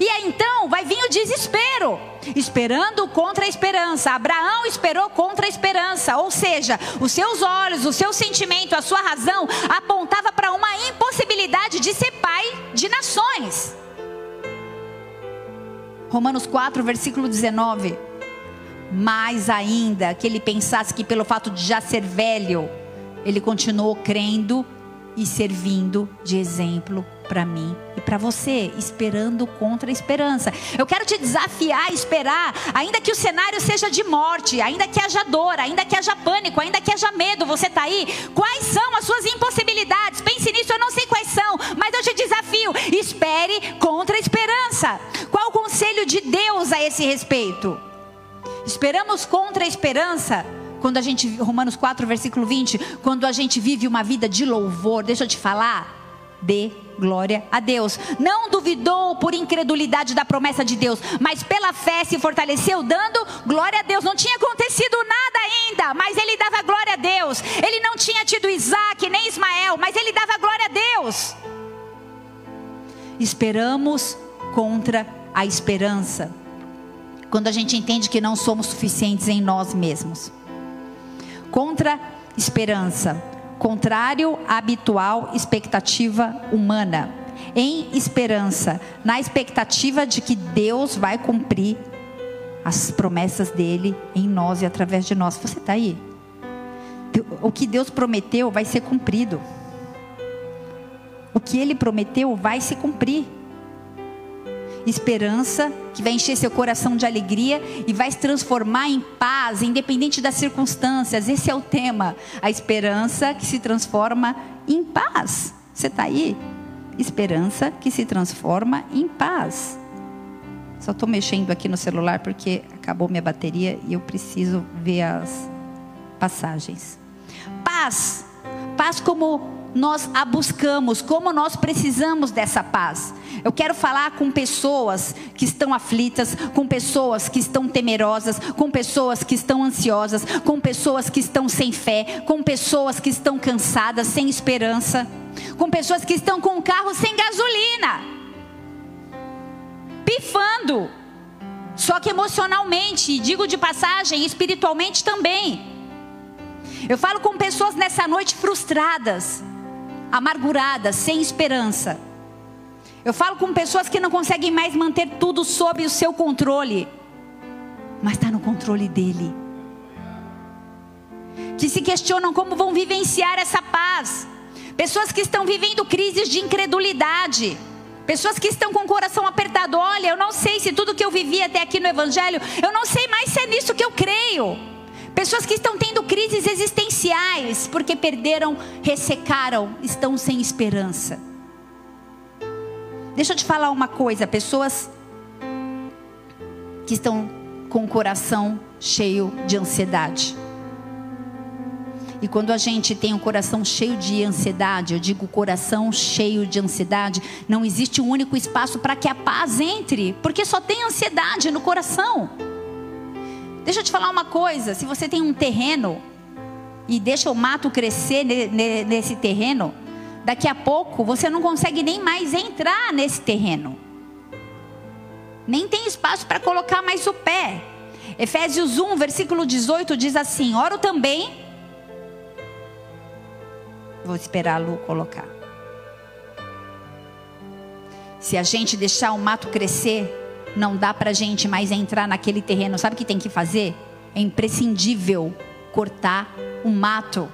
[0.00, 1.98] E aí então vai vir o desespero,
[2.34, 4.12] esperando contra a esperança.
[4.12, 9.00] Abraão esperou contra a esperança, ou seja, os seus olhos, o seu sentimento, a sua
[9.00, 13.76] razão apontava para uma impossibilidade de ser pai de nações.
[16.10, 17.98] Romanos 4, versículo 19.
[18.92, 22.68] Mais ainda que ele pensasse que pelo fato de já ser velho,
[23.24, 24.64] ele continuou crendo
[25.16, 30.52] e servindo de exemplo para mim e para você, esperando contra a esperança.
[30.78, 35.00] Eu quero te desafiar a esperar, ainda que o cenário seja de morte, ainda que
[35.00, 37.46] haja dor, ainda que haja pânico, ainda que haja medo.
[37.46, 38.06] Você está aí?
[38.34, 40.20] Quais são as suas impossibilidades?
[40.20, 45.00] Pense nisso, eu não sei quais são, mas eu te desafio: espere contra a esperança.
[45.30, 47.80] Qual o conselho de Deus a esse respeito?
[48.66, 50.44] Esperamos contra a esperança
[50.82, 55.04] quando a gente, Romanos 4, versículo 20, quando a gente vive uma vida de louvor,
[55.04, 56.01] deixa eu te falar,
[56.42, 57.98] dê glória a Deus.
[58.18, 63.80] Não duvidou por incredulidade da promessa de Deus, mas pela fé se fortaleceu, dando glória
[63.80, 64.04] a Deus.
[64.04, 67.42] Não tinha acontecido nada ainda, mas ele dava glória a Deus.
[67.64, 71.34] Ele não tinha tido Isaac nem Ismael, mas ele dava glória a Deus.
[73.18, 74.16] Esperamos
[74.54, 76.32] contra a esperança.
[77.30, 80.30] Quando a gente entende que não somos suficientes em nós mesmos
[81.50, 82.00] contra
[82.36, 83.22] esperança,
[83.62, 87.08] contrário à habitual expectativa humana.
[87.54, 91.76] Em esperança, na expectativa de que Deus vai cumprir
[92.64, 95.36] as promessas dele em nós e através de nós.
[95.36, 95.96] Você está aí?
[97.40, 99.40] O que Deus prometeu vai ser cumprido.
[101.32, 103.24] O que ele prometeu vai se cumprir
[104.86, 110.20] esperança que vai encher seu coração de alegria e vai se transformar em paz, independente
[110.20, 111.28] das circunstâncias.
[111.28, 112.16] Esse é o tema.
[112.40, 114.34] A esperança que se transforma
[114.66, 115.54] em paz.
[115.72, 116.36] Você está aí?
[116.98, 119.78] Esperança que se transforma em paz.
[120.78, 125.48] Só estou mexendo aqui no celular porque acabou minha bateria e eu preciso ver as
[126.18, 126.98] passagens.
[127.64, 128.26] Paz.
[128.76, 133.14] Paz como nós a buscamos, como nós precisamos dessa paz.
[133.44, 139.24] Eu quero falar com pessoas que estão aflitas, com pessoas que estão temerosas, com pessoas
[139.24, 144.28] que estão ansiosas, com pessoas que estão sem fé, com pessoas que estão cansadas, sem
[144.28, 145.08] esperança,
[145.58, 148.00] com pessoas que estão com o carro sem gasolina,
[150.04, 150.88] pifando.
[151.74, 155.72] Só que emocionalmente, digo de passagem, espiritualmente também.
[156.88, 159.42] Eu falo com pessoas nessa noite frustradas,
[160.12, 162.11] amarguradas, sem esperança.
[163.04, 166.86] Eu falo com pessoas que não conseguem mais manter tudo sob o seu controle,
[168.00, 169.34] mas está no controle dele.
[171.58, 174.26] Que se questionam como vão vivenciar essa paz.
[174.76, 177.58] Pessoas que estão vivendo crises de incredulidade.
[178.06, 179.78] Pessoas que estão com o coração apertado.
[179.78, 182.86] Olha, eu não sei se tudo que eu vivi até aqui no Evangelho, eu não
[182.86, 184.56] sei mais se é nisso que eu creio.
[185.14, 191.31] Pessoas que estão tendo crises existenciais porque perderam, ressecaram, estão sem esperança.
[193.14, 194.90] Deixa eu te falar uma coisa: pessoas
[196.86, 197.28] que estão
[197.68, 200.36] com o coração cheio de ansiedade.
[202.20, 206.60] E quando a gente tem um coração cheio de ansiedade, eu digo coração cheio de
[206.60, 211.50] ansiedade, não existe um único espaço para que a paz entre, porque só tem ansiedade
[211.50, 212.30] no coração.
[213.64, 216.00] Deixa eu te falar uma coisa: se você tem um terreno
[216.88, 219.74] e deixa o mato crescer nesse terreno,
[220.24, 223.78] daqui a pouco você não consegue nem mais entrar nesse terreno.
[225.46, 227.62] Nem tem espaço para colocar mais o pé.
[228.18, 231.42] Efésios 1, versículo 18 diz assim: Oro também.
[234.04, 235.26] Vou esperar a Lu colocar.
[238.18, 240.08] Se a gente deixar o mato crescer,
[240.56, 242.78] não dá para a gente mais entrar naquele terreno.
[242.78, 243.74] Sabe o que tem que fazer?
[244.14, 245.34] É imprescindível
[245.72, 246.32] cortar
[246.64, 247.28] o mato.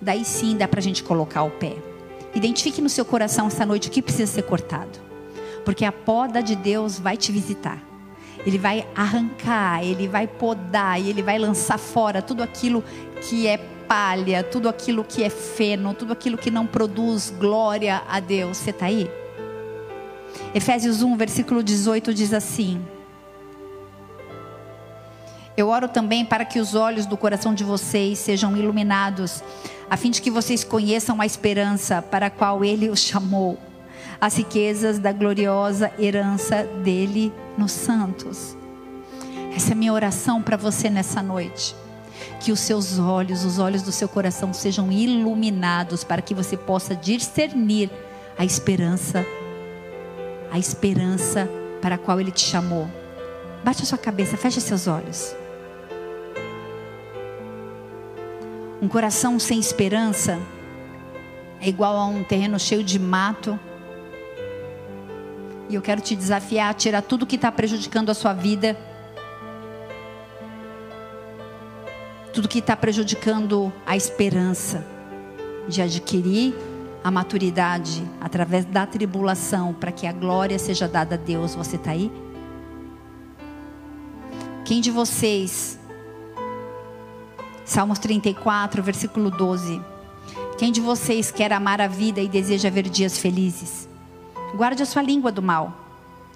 [0.00, 1.89] Daí sim dá para a gente colocar o pé.
[2.34, 4.98] Identifique no seu coração esta noite o que precisa ser cortado.
[5.64, 7.82] Porque a poda de Deus vai te visitar.
[8.46, 12.82] Ele vai arrancar, ele vai podar e ele vai lançar fora tudo aquilo
[13.28, 18.20] que é palha, tudo aquilo que é feno, tudo aquilo que não produz glória a
[18.20, 18.56] Deus.
[18.56, 19.10] Você está aí?
[20.54, 22.80] Efésios 1, versículo 18 diz assim:
[25.60, 29.44] Eu oro também para que os olhos do coração de vocês sejam iluminados,
[29.90, 33.58] a fim de que vocês conheçam a esperança para a qual ele os chamou,
[34.18, 38.56] as riquezas da gloriosa herança dele nos santos.
[39.54, 41.76] Essa é a minha oração para você nessa noite.
[42.40, 46.96] Que os seus olhos, os olhos do seu coração sejam iluminados para que você possa
[46.96, 47.90] discernir
[48.38, 49.26] a esperança
[50.50, 51.46] a esperança
[51.82, 52.88] para a qual Ele te chamou.
[53.62, 55.38] Bate a sua cabeça, feche seus olhos.
[58.82, 60.38] Um coração sem esperança
[61.60, 63.60] é igual a um terreno cheio de mato.
[65.68, 68.76] E eu quero te desafiar a tirar tudo que está prejudicando a sua vida.
[72.32, 74.82] Tudo que está prejudicando a esperança
[75.68, 76.54] de adquirir
[77.02, 81.54] a maturidade através da tribulação para que a glória seja dada a Deus.
[81.54, 82.10] Você está aí?
[84.64, 85.79] Quem de vocês,
[87.70, 89.80] Salmos 34, versículo 12.
[90.58, 93.88] Quem de vocês quer amar a vida e deseja ver dias felizes?
[94.56, 95.72] Guarde a sua língua do mal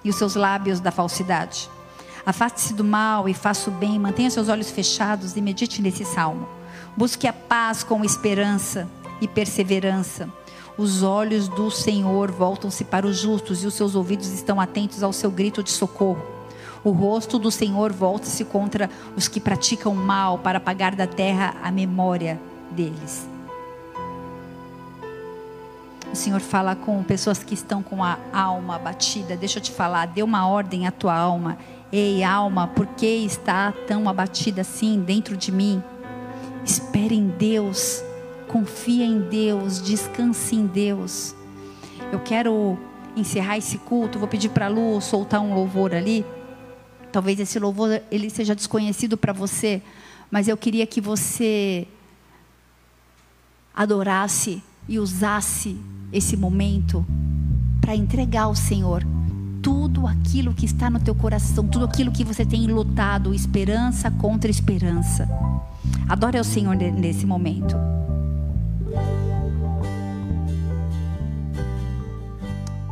[0.01, 1.69] e os seus lábios da falsidade.
[2.25, 6.47] Afaste-se do mal e faça o bem, mantenha seus olhos fechados e medite nesse salmo.
[6.95, 8.87] Busque a paz com esperança
[9.19, 10.29] e perseverança
[10.77, 15.13] os olhos do Senhor voltam-se para os justos e os seus ouvidos estão atentos ao
[15.13, 16.34] seu grito de socorro.
[16.85, 21.69] O rosto do Senhor volta-se contra os que praticam mal para apagar da terra a
[21.69, 22.39] memória
[22.71, 23.27] deles.
[26.13, 29.35] O Senhor fala com pessoas que estão com a alma abatida.
[29.35, 31.57] Deixa eu te falar, dê uma ordem à tua alma.
[31.91, 35.83] Ei, alma, por que está tão abatida assim dentro de mim?
[36.63, 38.01] Espere em Deus
[38.55, 41.35] confia em Deus, descanse em Deus.
[42.11, 42.77] Eu quero
[43.15, 46.25] encerrar esse culto, vou pedir para a Lu soltar um louvor ali.
[47.15, 49.81] Talvez esse louvor ele seja desconhecido para você,
[50.29, 51.87] mas eu queria que você
[53.73, 55.77] adorasse e usasse
[56.11, 57.05] esse momento
[57.79, 59.01] para entregar ao Senhor
[59.61, 64.51] tudo aquilo que está no teu coração, tudo aquilo que você tem lutado, esperança contra
[64.51, 65.25] esperança.
[66.09, 67.77] Adore ao Senhor nesse momento.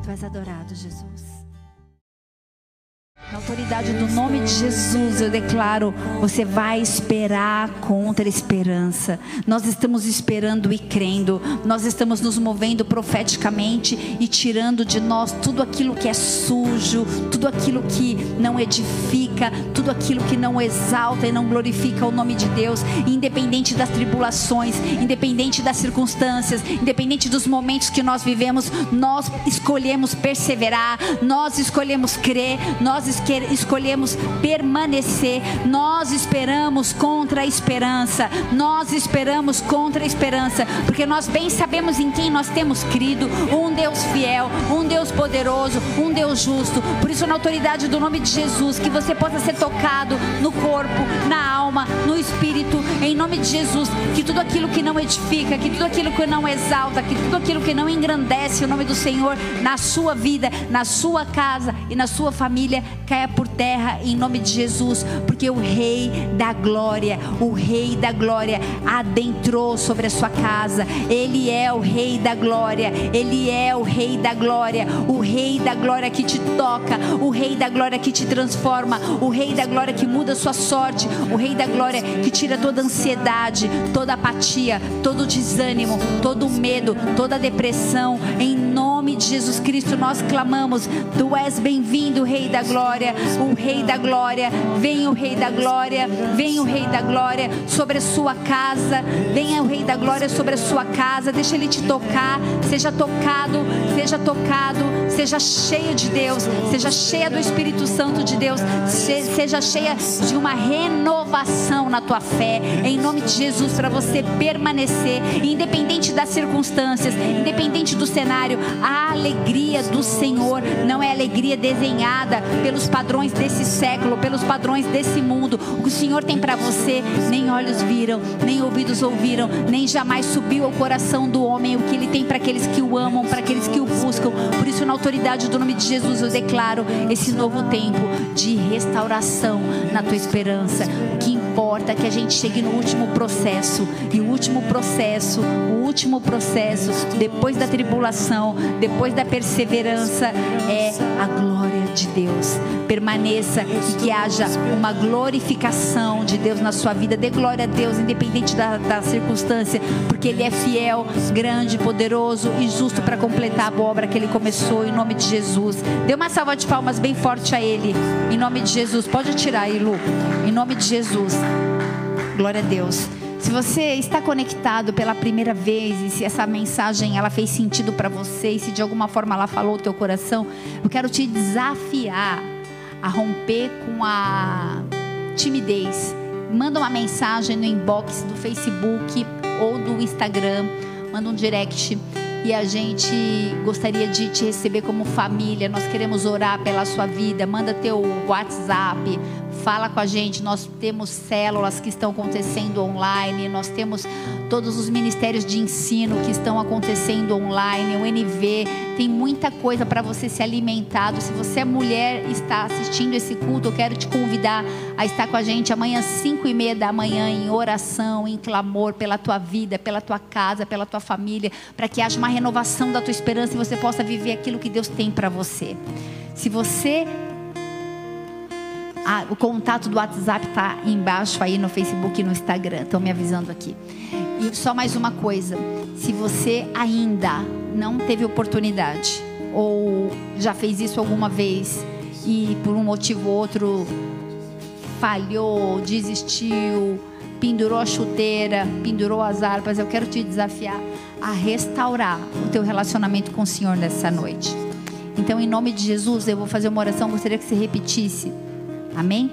[0.02, 1.23] Tu és adorado, Jesus.
[3.34, 9.20] Nós autoridade do nome de Jesus, eu declaro: você vai esperar contra a esperança.
[9.48, 15.64] Nós estamos esperando e crendo, nós estamos nos movendo profeticamente e tirando de nós tudo
[15.64, 21.32] aquilo que é sujo, tudo aquilo que não edifica, tudo aquilo que não exalta e
[21.32, 27.90] não glorifica o nome de Deus, independente das tribulações, independente das circunstâncias, independente dos momentos
[27.90, 33.23] que nós vivemos, nós escolhemos perseverar, nós escolhemos crer, nós escolhemos
[34.42, 42.00] permanecer, nós esperamos contra a esperança, nós esperamos contra a esperança, porque nós bem sabemos
[42.00, 46.82] em quem nós temos crido, um Deus fiel, um Deus poderoso, um Deus justo.
[47.02, 51.02] Por isso, na autoridade do nome de Jesus, que você possa ser tocado no corpo,
[51.28, 55.70] na alma, no espírito, em nome de Jesus, que tudo aquilo que não edifica, que
[55.70, 59.38] tudo aquilo que não exalta, que tudo aquilo que não engrandece o nome do Senhor
[59.62, 64.40] na sua vida, na sua casa e na sua família caia por terra em nome
[64.40, 70.30] de Jesus, porque o Rei da Glória, o Rei da Glória adentrou sobre a sua
[70.30, 70.88] casa.
[71.12, 75.76] Ele é o Rei da Glória, ele é o Rei da Glória, o Rei da
[75.76, 79.94] Glória que te toca, o Rei da Glória que te transforma, o Rei da Glória
[79.94, 84.82] que muda a sua sorte, o Rei da Glória que tira toda ansiedade, toda apatia,
[85.04, 88.20] todo desânimo, todo medo, toda depressão.
[88.40, 92.93] Em nome de Jesus Cristo nós clamamos: Tu és bem-vindo, Rei da Glória,
[93.40, 94.50] o Rei da Glória.
[94.80, 99.02] Vem o Rei da Glória, vem o Rei da Glória sobre a sua casa.
[99.34, 101.32] Venha o Rei da Glória sobre a sua casa.
[101.32, 102.40] Deixa ele te tocar.
[102.70, 103.60] Seja tocado,
[103.96, 104.80] seja tocado,
[105.10, 109.96] seja cheia de Deus, seja cheia do Espírito Santo de Deus, seja cheia
[110.28, 112.62] de uma renovação na tua fé.
[112.84, 119.84] Em nome de Jesus, para você permanecer, independente das circunstâncias, independente do cenário, a alegria
[119.84, 125.60] do Senhor não é alegria desenhada pelos padrões desse século, pelos padrões desse mundo.
[125.78, 130.26] O que o Senhor tem para você, nem olhos viram, nem ouvidos ouviram, nem jamais
[130.26, 133.40] subiu ao coração do homem o que ele tem para aqueles que o amam, para
[133.40, 134.32] aqueles que o buscam.
[134.58, 138.00] Por isso, na autoridade do nome de Jesus, eu declaro esse novo tempo
[138.36, 139.62] de restauração
[139.92, 140.86] na tua esperança.
[141.14, 145.42] O que importa é que a gente chegue no último processo, e o último processo,
[145.42, 152.58] o último processo, depois da tribulação, depois da perseverança, é a glória de Deus.
[152.88, 157.16] Permaneça e que haja uma glorificação de Deus na sua vida.
[157.16, 162.70] Dê glória a Deus, independente da, da circunstância, porque Ele é fiel, grande, poderoso e
[162.70, 165.78] justo para completar a obra que Ele começou, em nome de Jesus.
[166.06, 167.94] Dê uma salva de palmas bem forte a Ele,
[168.32, 169.08] em nome de Jesus.
[169.08, 169.96] Pode tirar aí, Lu,
[170.48, 171.36] em nome de Jesus.
[172.38, 173.23] Glória a Deus.
[173.44, 178.08] Se você está conectado pela primeira vez e se essa mensagem ela fez sentido para
[178.08, 180.48] você e se de alguma forma ela falou o teu coração,
[180.82, 182.42] eu quero te desafiar
[183.02, 184.82] a romper com a
[185.36, 186.16] timidez.
[186.54, 189.26] Manda uma mensagem no inbox do Facebook
[189.62, 190.66] ou do Instagram,
[191.12, 192.00] manda um direct
[192.46, 193.14] e a gente
[193.64, 195.70] gostaria de te receber como família.
[195.70, 197.48] Nós queremos orar pela sua vida.
[197.48, 199.20] Manda teu WhatsApp,
[199.54, 200.42] fala com a gente.
[200.44, 204.06] Nós temos células que estão acontecendo online, nós temos
[204.50, 210.02] todos os ministérios de ensino que estão acontecendo online, o NV, tem muita coisa para
[210.02, 211.20] você se alimentar.
[211.20, 214.64] Se você é mulher e está assistindo esse culto, eu quero te convidar
[214.96, 218.94] a estar com a gente amanhã, 5 e meia da manhã, em oração, em clamor
[218.94, 223.02] pela tua vida, pela tua casa, pela tua família, para que haja uma renovação da
[223.02, 225.76] tua esperança e você possa viver aquilo que Deus tem para você.
[226.36, 227.08] Se você
[229.06, 232.82] ah, o contato do WhatsApp está embaixo aí no Facebook e no Instagram.
[232.82, 233.76] Estão me avisando aqui.
[234.40, 235.58] E só mais uma coisa:
[235.98, 237.40] se você ainda
[237.76, 239.22] não teve oportunidade
[239.54, 241.86] ou já fez isso alguma vez
[242.26, 243.86] e por um motivo ou outro
[245.00, 247.00] falhou, desistiu,
[247.40, 250.80] pendurou a chuteira, pendurou as harpas, eu quero te desafiar
[251.22, 254.50] a restaurar o teu relacionamento com o Senhor nessa noite.
[255.18, 258.32] Então, em nome de Jesus, eu vou fazer uma oração, gostaria que você repetisse.
[258.96, 259.30] Amém?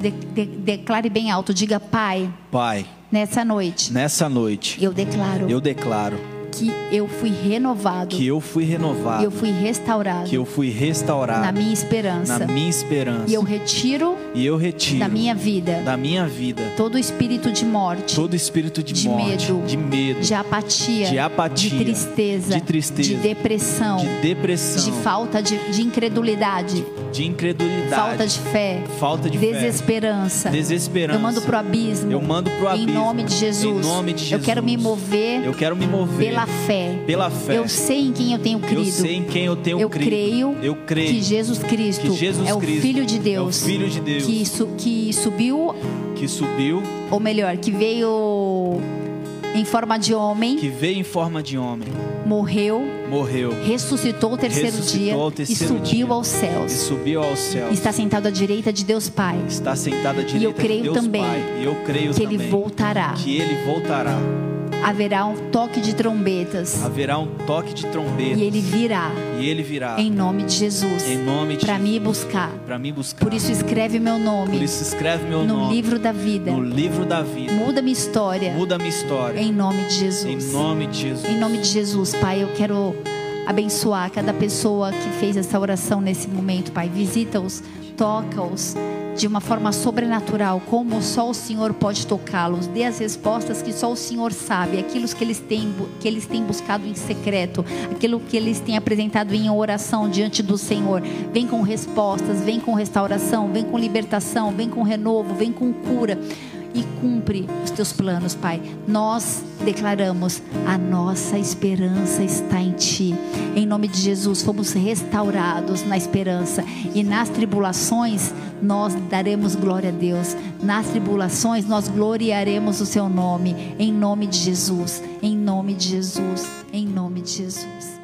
[0.00, 2.32] De, de, declare bem alto, diga Pai.
[2.50, 2.86] Pai.
[3.10, 3.92] Nessa noite.
[3.92, 4.82] Nessa noite.
[4.82, 5.48] Eu declaro.
[5.48, 8.16] Eu declaro que eu fui renovado.
[8.16, 9.24] Que eu fui renovado.
[9.24, 10.28] Eu fui restaurado.
[10.28, 11.42] Que eu fui restaurado.
[11.44, 12.38] Na minha esperança.
[12.38, 13.24] Na minha esperança.
[13.30, 14.16] E eu retiro.
[14.34, 14.98] E eu retiro.
[15.00, 15.82] Da minha vida.
[15.84, 16.62] Da minha vida.
[16.76, 18.14] Todo espírito de morte.
[18.14, 19.52] Todo espírito de, de morte.
[19.52, 20.20] Medo, de medo.
[20.20, 21.08] De apatia.
[21.08, 21.70] De apatia.
[21.70, 22.54] De tristeza.
[22.54, 23.08] De tristeza.
[23.08, 23.96] De depressão.
[23.98, 24.84] De depressão.
[24.84, 26.84] De falta de, de incredulidade.
[27.12, 30.50] de incredulidade, falta de fé, falta de fé, desesperança.
[30.50, 31.18] desesperança.
[31.18, 32.12] Eu mando pro abismo.
[32.12, 32.92] Eu mando pro Em abismo.
[32.92, 33.86] nome de Jesus.
[33.86, 34.84] Em nome de Eu quero me Jesus.
[34.84, 36.98] mover Eu quero me mover pela fé.
[37.06, 37.56] pela fé.
[37.58, 38.80] Eu sei em quem eu tenho crido.
[38.80, 40.08] Eu sei em quem eu tenho Eu crido.
[40.08, 43.22] creio Eu creio que Jesus Cristo que Jesus é o Cristo Filho de é o
[43.22, 43.62] Deus.
[43.62, 44.24] Filho de Deus.
[44.24, 45.74] Que, su- que subiu,
[46.16, 48.80] que subiu, ou melhor, que veio
[49.54, 51.88] em forma de homem, que veio em forma de homem,
[52.26, 56.06] morreu, morreu ressuscitou o terceiro Ressuscitou dia ao e terceiro subiu dia.
[56.14, 56.72] aos e céus.
[56.72, 57.72] subiu aos céus.
[57.72, 59.38] Está sentado à direita de Deus Pai.
[59.48, 61.42] Está sentado à direita de Deus também Pai.
[61.60, 63.14] E eu creio que também ele voltará.
[63.16, 64.18] que ele voltará.
[64.84, 69.62] Haverá um toque de trombetas Haverá um toque de trombeta e ele virá e ele
[69.62, 72.50] virá em nome de Jesus em nome de para me buscar.
[72.66, 73.24] para me buscar.
[73.24, 76.50] Por isso escreve meu Por nome isso escreve meu no nome livro da vida.
[76.52, 77.52] no livro da vida.
[77.52, 79.40] Muda minha história Muda minha história.
[79.40, 80.52] em nome de Em Jesus.
[80.52, 81.28] nome de Jesus.
[81.28, 82.94] Em nome de Jesus, Pai, eu quero
[83.46, 86.88] abençoar cada pessoa que fez essa oração nesse momento, Pai.
[86.88, 87.62] Visita-os,
[87.96, 88.74] toca-os
[89.18, 92.68] de uma forma sobrenatural, como só o Senhor pode tocá-los.
[92.68, 96.44] Dê as respostas que só o Senhor sabe, aquilo que eles têm que eles têm
[96.44, 101.02] buscado em secreto, aquilo que eles têm apresentado em oração diante do Senhor.
[101.32, 106.16] Vem com respostas, vem com restauração, vem com libertação, vem com renovo, vem com cura
[106.78, 108.62] e cumpre os teus planos, Pai.
[108.86, 113.14] Nós declaramos: a nossa esperança está em Ti.
[113.56, 116.64] Em nome de Jesus, fomos restaurados na esperança
[116.94, 120.36] e nas tribulações nós daremos glória a Deus.
[120.62, 123.74] Nas tribulações nós gloriaremos o Seu nome.
[123.78, 125.02] Em nome de Jesus.
[125.20, 126.48] Em nome de Jesus.
[126.72, 127.97] Em nome de Jesus.